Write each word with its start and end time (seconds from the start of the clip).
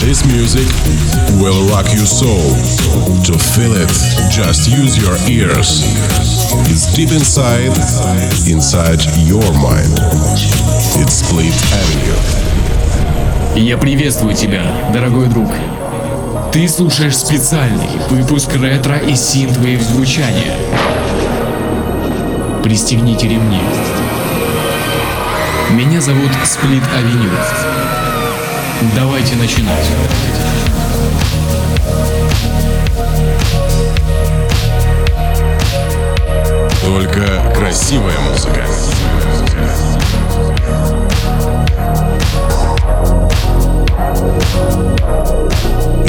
This 0.00 0.24
music 0.24 0.68
will 1.42 1.68
rock 1.68 1.86
your 1.92 2.06
soul. 2.06 2.54
To 3.24 3.36
feel 3.36 3.72
it, 3.74 3.90
just 4.30 4.70
use 4.70 4.96
your 4.96 5.16
ears. 5.28 5.82
It's 6.70 6.94
deep 6.94 7.10
inside, 7.10 7.74
inside 8.46 9.02
your 9.26 9.42
mind. 9.58 9.98
It's 10.94 11.22
Split 11.22 11.52
Avenue. 11.74 12.14
Я 13.56 13.76
приветствую 13.78 14.36
тебя, 14.36 14.62
дорогой 14.92 15.26
друг. 15.26 15.50
Ты 16.52 16.68
слушаешь 16.68 17.16
специальный 17.16 17.98
выпуск 18.10 18.54
ретро 18.54 18.96
и 18.98 19.16
синтвейв 19.16 19.82
звучания. 19.82 20.54
Пристегните 22.62 23.26
ремни. 23.26 23.58
Меня 25.70 26.00
зовут 26.00 26.30
Сплит 26.44 26.82
Авеню. 26.96 27.30
Давайте 28.96 29.36
начинать. 29.36 29.86
Только 36.82 37.52
красивая 37.54 38.18
музыка. 38.20 38.64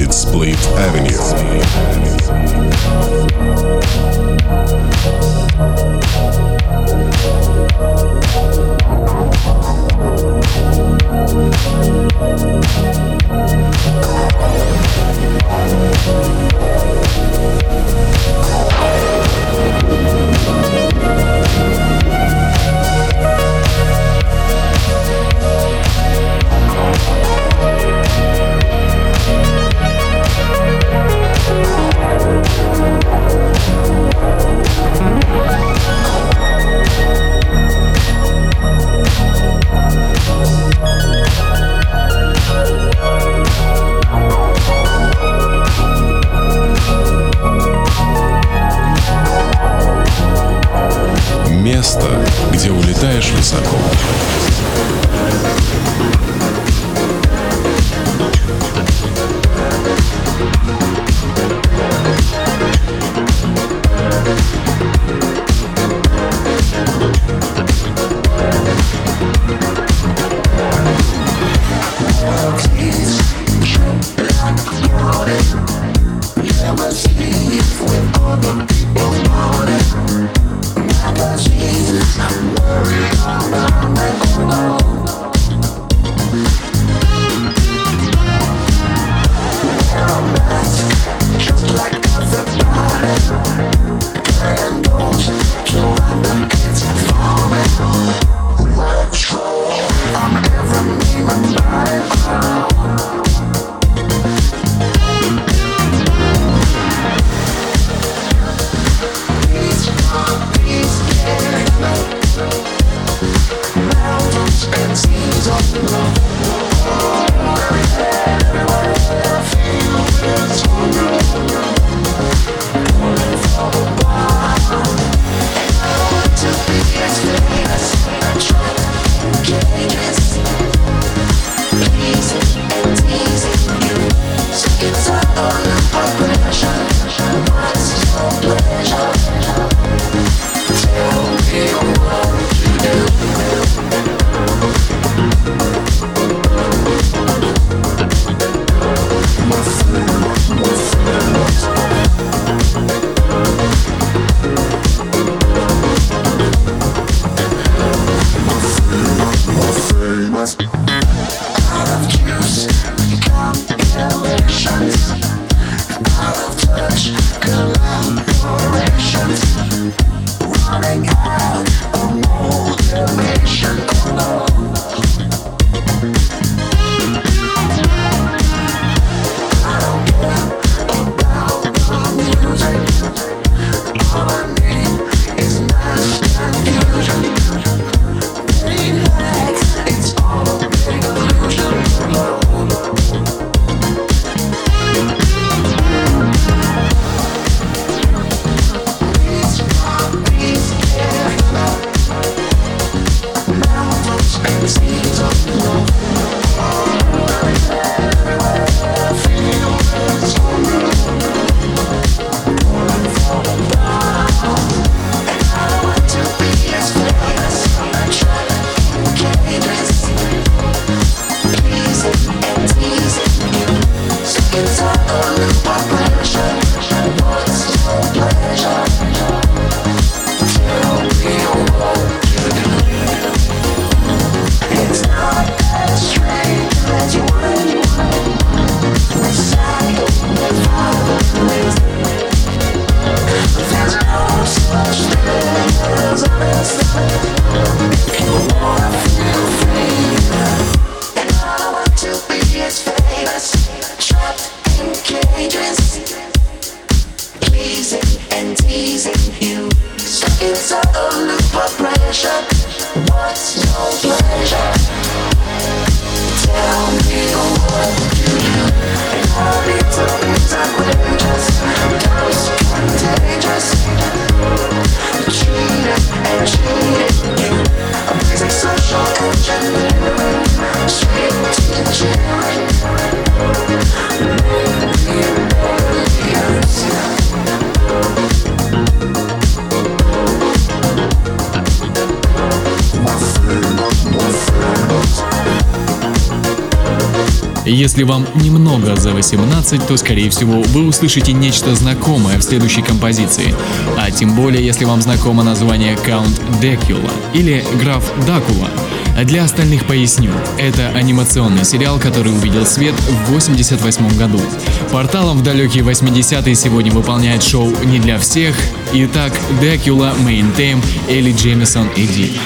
It's 0.02 0.16
Split 0.16 0.58
Avenue. 0.77 2.30
Если 297.71 298.04
вам 298.04 298.25
немного 298.36 298.95
за 298.95 299.12
18, 299.12 299.88
то 299.88 299.95
скорее 299.98 300.30
всего 300.30 300.62
вы 300.62 300.88
услышите 300.88 301.33
нечто 301.33 301.75
знакомое 301.75 302.38
в 302.38 302.42
следующей 302.42 302.81
композиции. 302.81 303.54
А 303.98 304.10
тем 304.12 304.36
более, 304.36 304.66
если 304.66 304.86
вам 304.86 305.01
знакомо 305.01 305.44
название 305.44 305.95
Count 305.95 306.42
Dracula 306.62 307.12
или 307.33 307.63
Граф 307.80 308.12
Дакула. 308.25 308.69
А 309.16 309.24
для 309.24 309.44
остальных 309.44 309.86
поясню. 309.86 310.31
Это 310.57 310.89
анимационный 310.89 311.66
сериал, 311.66 312.00
который 312.00 312.31
увидел 312.31 312.66
свет 312.66 312.95
в 312.95 313.31
88 313.31 314.18
году. 314.18 314.39
Порталом 314.92 315.38
в 315.38 315.44
далекие 315.44 315.83
80-е 315.83 316.56
сегодня 316.56 316.92
выполняет 316.92 317.44
шоу 317.44 317.72
не 317.86 318.00
для 318.00 318.18
всех. 318.18 318.56
Итак, 318.94 319.33
Main 319.62 320.56
Theme 320.56 320.83
Элли 321.10 321.33
Джемисон 321.33 321.88
и 321.95 322.07
Ди. 322.07 322.39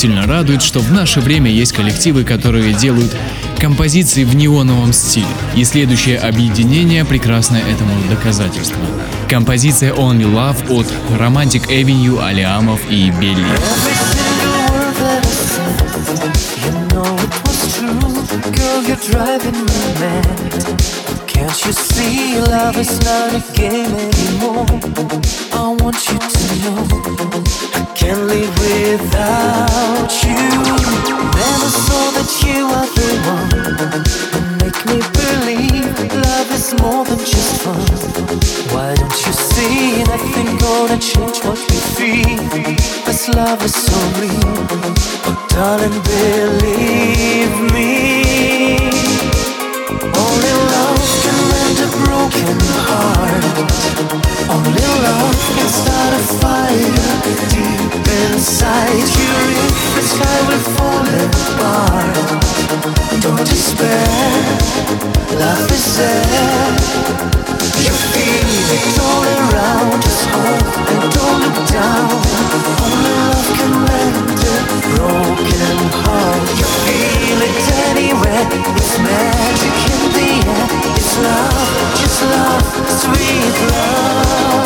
Действительно 0.00 0.26
радует, 0.26 0.62
что 0.62 0.80
в 0.80 0.90
наше 0.92 1.20
время 1.20 1.50
есть 1.50 1.74
коллективы, 1.74 2.24
которые 2.24 2.72
делают 2.72 3.14
композиции 3.58 4.24
в 4.24 4.34
неоновом 4.34 4.94
стиле. 4.94 5.26
И 5.54 5.62
следующее 5.62 6.16
объединение 6.16 7.04
прекрасное 7.04 7.60
этому 7.60 7.92
доказательство. 8.08 8.78
Композиция 9.28 9.92
Only 9.92 10.24
Love 10.24 10.70
от 10.70 10.86
Romantic 11.20 11.68
Avenue, 11.68 12.24
Алиамов 12.24 12.80
и 12.88 13.10
Белли. 13.10 13.44
Can't 21.50 21.66
you 21.66 21.72
see 21.72 22.40
love 22.42 22.76
is 22.76 23.00
not 23.00 23.34
a 23.34 23.42
game 23.54 23.90
anymore? 23.90 24.70
I 25.52 25.74
want 25.82 25.98
you 26.06 26.16
to 26.16 26.44
know 26.62 26.78
I 27.74 27.82
can't 27.96 28.22
live 28.30 28.54
without 28.62 30.12
you. 30.22 30.46
Never 31.34 31.70
saw 31.84 32.04
that 32.14 32.30
you 32.46 32.70
are 32.78 32.86
the 32.94 33.10
one 33.34 34.30
make 34.62 34.78
me 34.86 35.02
believe 35.18 35.90
love 36.22 36.50
is 36.52 36.72
more 36.80 37.04
than 37.04 37.18
just 37.18 37.62
fun. 37.62 37.82
Why 38.70 38.94
don't 38.94 39.20
you 39.26 39.32
see 39.32 40.04
nothing 40.04 40.56
gonna 40.56 40.98
change 41.00 41.42
what 41.42 41.58
we 41.68 41.78
feel? 41.98 42.46
This 43.04 43.28
love 43.28 43.60
is 43.64 43.74
so 43.74 43.98
real. 44.22 44.54
Oh, 45.26 45.46
darling, 45.50 45.98
believe 46.14 47.72
me. 47.72 48.20
Only 50.14 50.52
love 50.70 50.99
broken 52.04 52.56
heart. 52.86 53.44
Only 54.50 54.86
love 55.04 55.38
can 55.56 55.68
start 55.68 56.12
a 56.14 56.22
fire 56.40 56.96
deep 57.52 58.06
inside 58.22 59.08
you. 59.20 59.34
If 59.60 59.92
the 59.96 60.04
sky 60.12 60.38
will 60.48 60.64
fall 60.76 61.06
apart, 61.24 62.16
don't 63.22 63.44
despair. 63.44 64.40
Love 65.42 65.70
is 65.70 65.86
there. 65.96 66.70
You 67.84 67.94
feel 68.12 68.50
it 68.76 68.98
all 69.08 69.24
around. 69.38 70.02
Just 70.02 70.24
hold 70.32 70.64
and 70.90 71.02
don't 71.16 71.40
look 71.44 71.58
down. 71.68 72.08
Only 72.84 73.14
love 73.28 73.48
can 73.56 73.72
mend 73.86 74.40
a 74.40 74.56
broken 74.94 75.79
magic 78.98 79.76
in 79.92 80.02
the 80.16 80.30
air. 80.48 80.68
It's 80.96 81.18
love, 81.18 81.94
just 82.00 82.22
love, 82.22 82.90
sweet 82.90 83.54
turn 83.54 84.59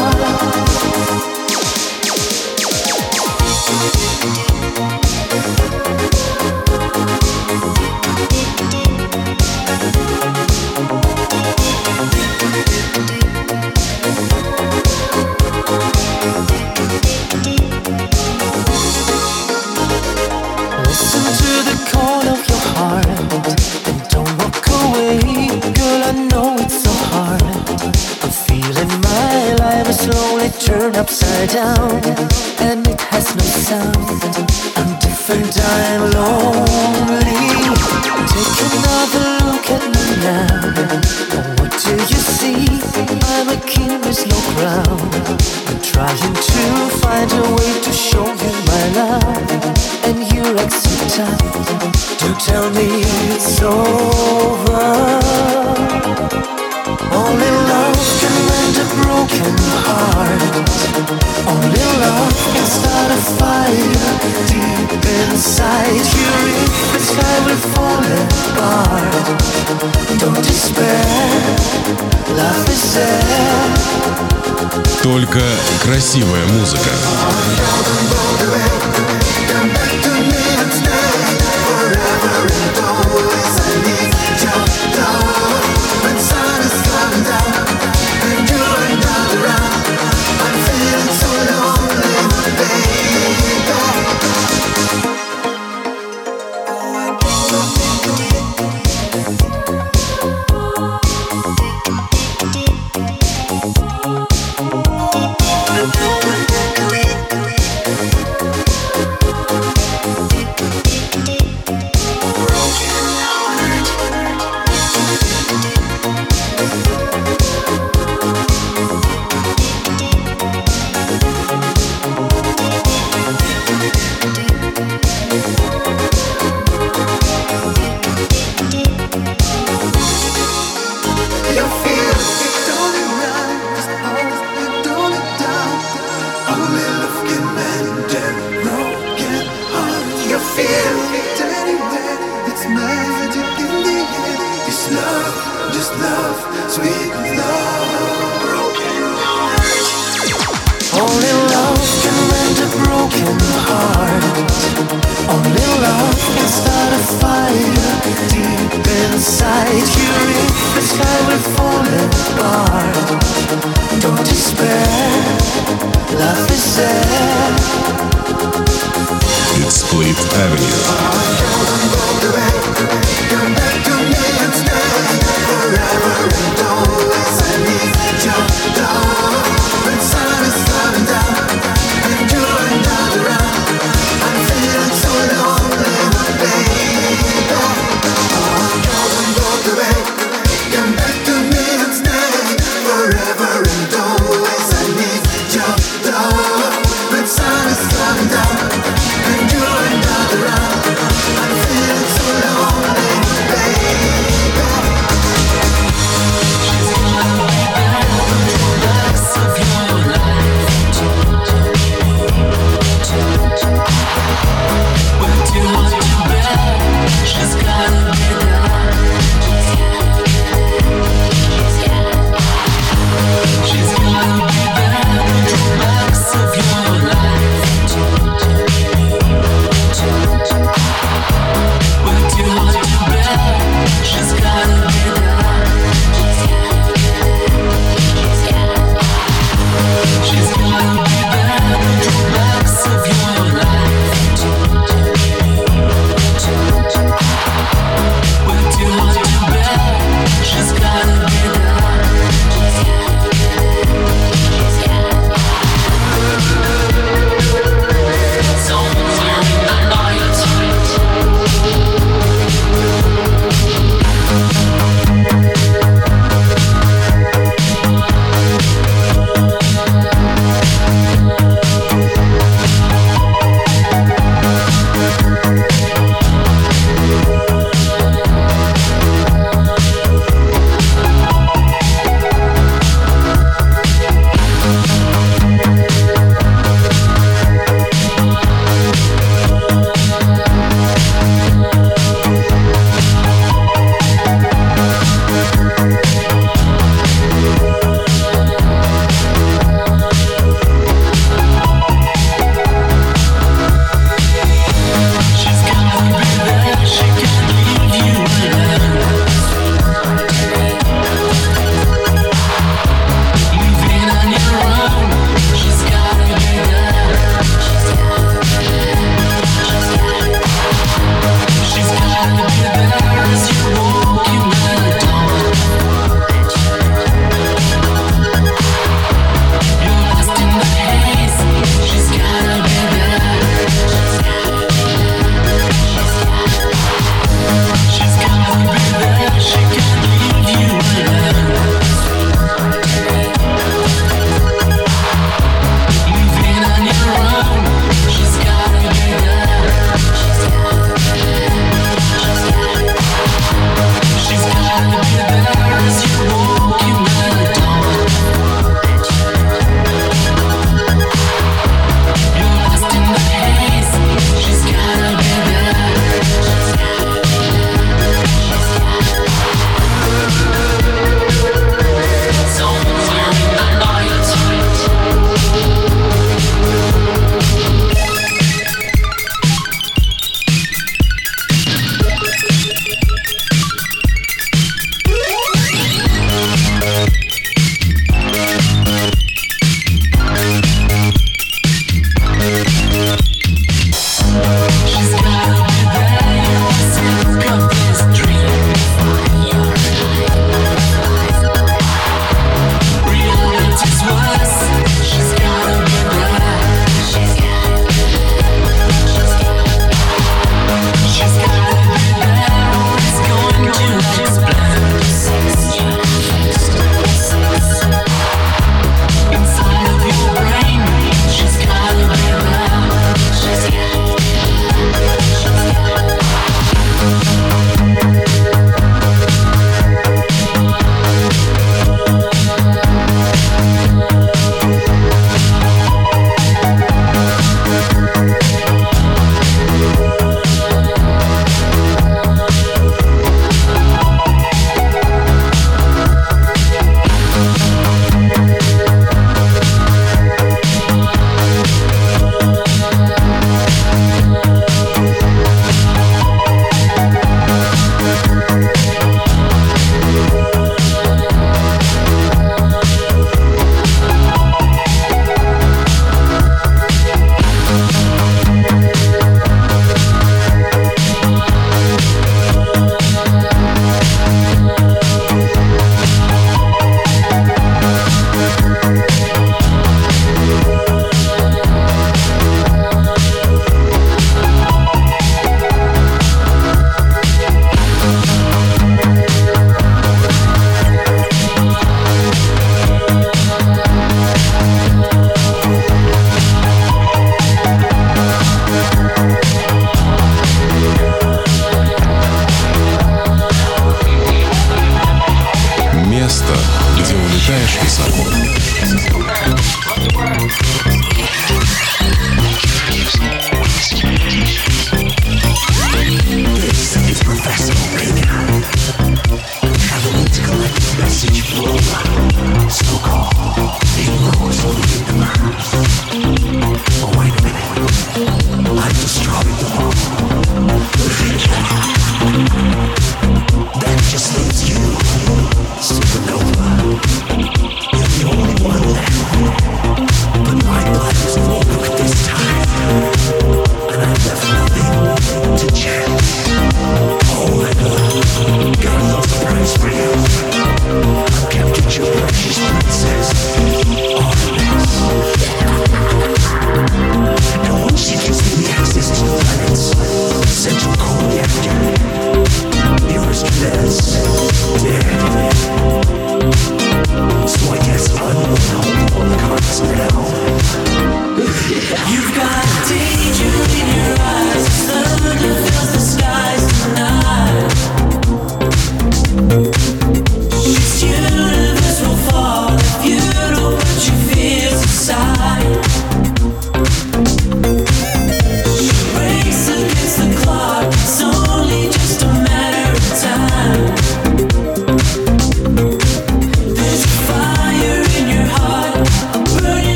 broken 59.27 59.57
heart. 59.87 60.43
Only 61.47 61.85
love 62.01 62.37
can 62.53 62.67
start 62.67 63.11
a 63.11 63.21
fire 63.39 64.13
deep 64.49 65.05
inside 65.21 66.05
you. 66.17 66.35
If 66.65 66.93
the 66.93 67.01
sky 67.01 67.37
will 67.47 67.63
fall 67.75 68.05
apart, 68.23 69.39
don't 70.21 70.43
despair. 70.45 71.05
Love 72.37 72.69
is 72.69 72.95
there. 72.95 73.65
Только 75.03 75.43
красивая 75.83 76.47
музыка. 76.47 76.91
just 145.75 145.93
love, 145.99 146.39
sweet 146.71 147.11
love. 147.35 148.05
Only 151.03 151.33
love 151.51 151.83
can 152.03 152.17
mend 152.31 152.59
a 152.63 152.69
broken 152.79 153.35
heart. 153.67 154.25
Only 155.35 155.67
love 155.83 156.15
can 156.35 156.49
start 156.61 156.93
a 156.95 157.03
fire 157.19 157.99
deep 158.31 158.87
inside 159.03 159.87
you. 159.99 160.15
If 160.47 160.55
the 160.77 160.83
sky 160.93 161.19
will 161.27 161.45
fall 161.57 161.87
apart, 162.07 162.95
don't 164.01 164.25
despair. 164.25 164.87
Love 166.15 166.51
is 166.53 166.77
there. 166.77 168.14
Fifth 170.03 170.35
Avenue. 170.35 171.15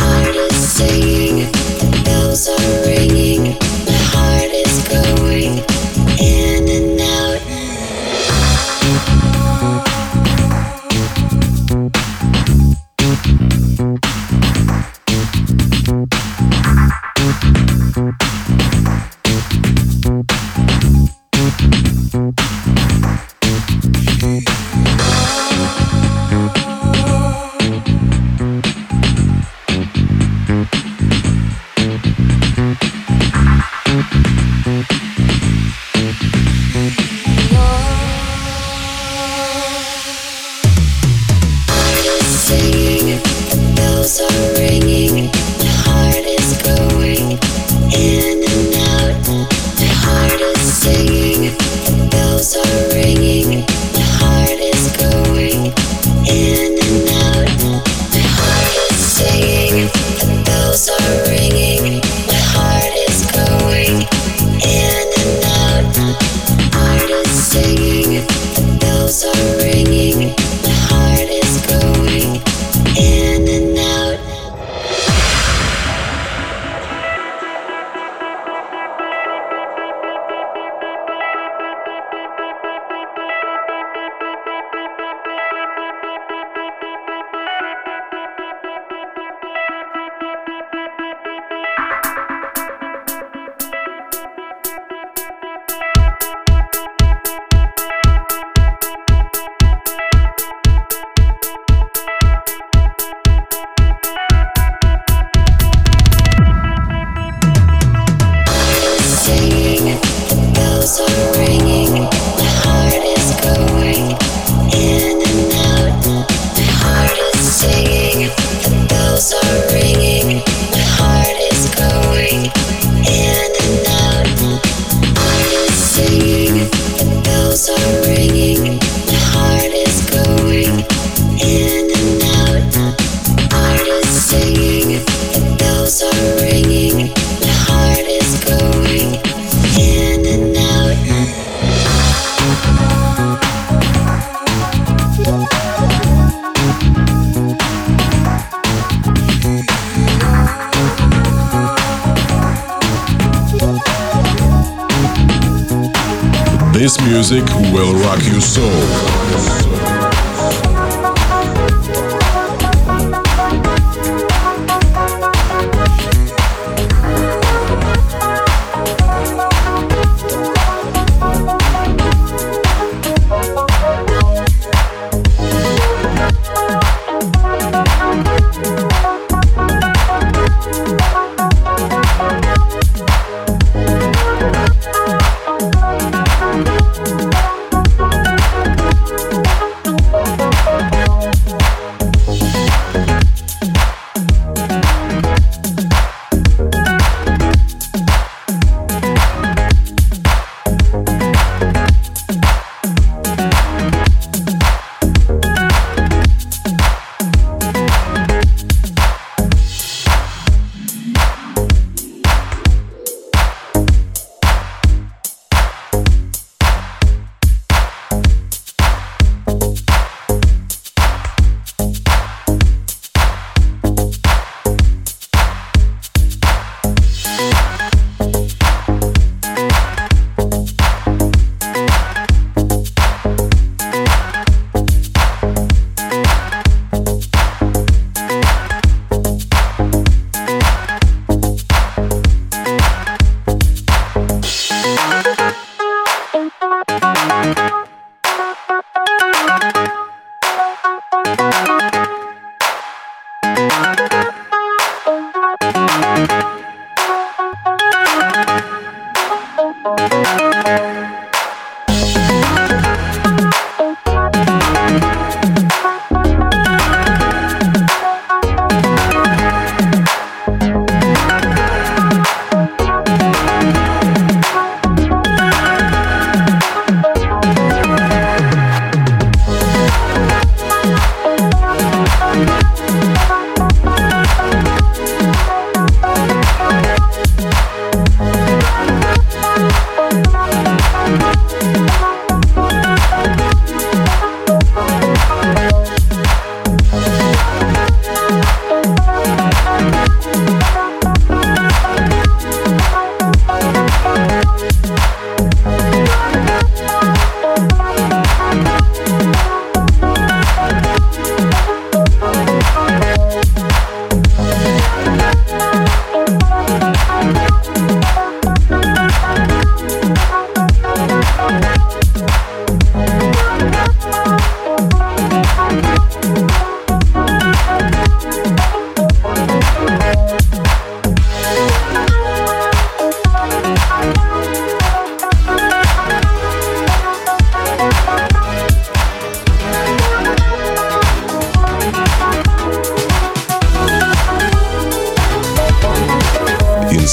Artists 0.00 0.72
say 0.78 1.07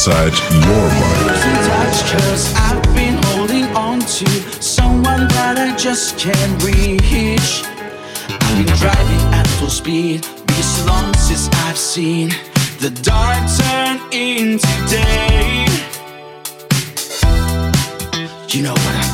inside 0.06 0.38
your 0.54 0.90
mind. 1.00 1.36
I've 2.56 2.84
been 2.96 3.18
holding 3.24 3.66
on 3.76 4.00
to 4.00 4.26
someone 4.62 5.28
that 5.30 5.58
I 5.58 5.76
just 5.78 6.20
can't 6.20 6.64
reach. 6.64 7.64
I've 8.30 8.66
been 8.66 8.76
driving 8.78 9.34
at 9.34 9.48
full 9.58 9.70
speed 9.70 10.22
because 10.46 10.86
long 10.86 11.12
since 11.16 11.50
I've 11.66 11.78
seen 11.78 12.30
the 12.80 12.92
dark 13.02 13.50
turn 13.58 14.00
into 14.12 14.68
day. 14.88 15.66
You 18.50 18.64
know 18.64 18.74
what 18.74 18.96
I'm 18.96 19.05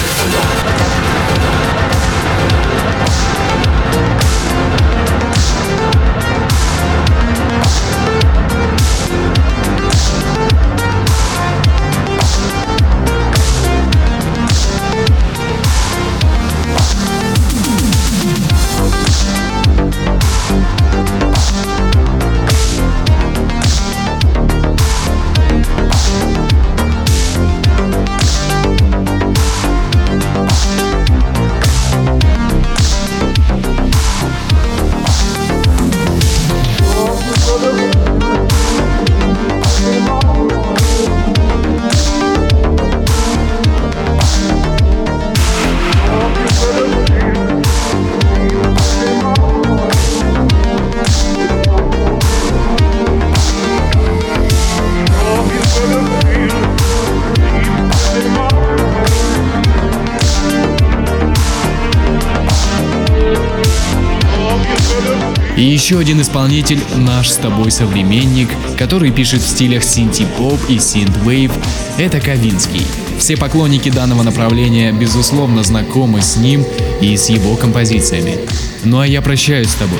Alive. 0.00 0.89
Еще 65.90 65.98
один 65.98 66.20
исполнитель, 66.20 66.78
наш 66.98 67.30
с 67.30 67.36
тобой 67.36 67.72
современник, 67.72 68.48
который 68.78 69.10
пишет 69.10 69.42
в 69.42 69.48
стилях 69.48 69.82
синти-поп 69.82 70.60
и 70.68 70.78
синт-вейв, 70.78 71.50
это 71.98 72.20
Ковинский. 72.20 72.86
Все 73.18 73.36
поклонники 73.36 73.88
данного 73.88 74.22
направления 74.22 74.92
безусловно 74.92 75.64
знакомы 75.64 76.22
с 76.22 76.36
ним 76.36 76.64
и 77.00 77.16
с 77.16 77.28
его 77.28 77.56
композициями. 77.56 78.38
Ну 78.84 79.00
а 79.00 79.06
я 79.06 79.20
прощаюсь 79.20 79.70
с 79.70 79.74
тобой. 79.74 79.98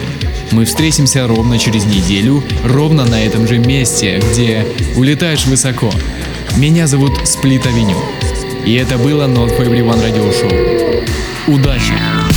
Мы 0.53 0.65
встретимся 0.65 1.27
ровно 1.27 1.59
через 1.59 1.85
неделю, 1.87 2.45
ровно 2.65 3.05
на 3.05 3.21
этом 3.25 3.49
же 3.49 3.59
месте, 3.59 4.23
где 4.31 4.65
улетаешь 4.95 5.47
высоко. 5.47 5.91
Меня 6.57 6.87
зовут 6.87 7.27
Сплит 7.27 7.67
Авеню. 7.67 7.99
И 8.65 8.75
это 8.75 8.97
было 8.97 9.25
Not 9.25 9.59
for 9.59 9.67
Everyone 9.67 10.01
Radio 10.01 10.31
Show. 10.31 11.05
Удачи! 11.49 12.30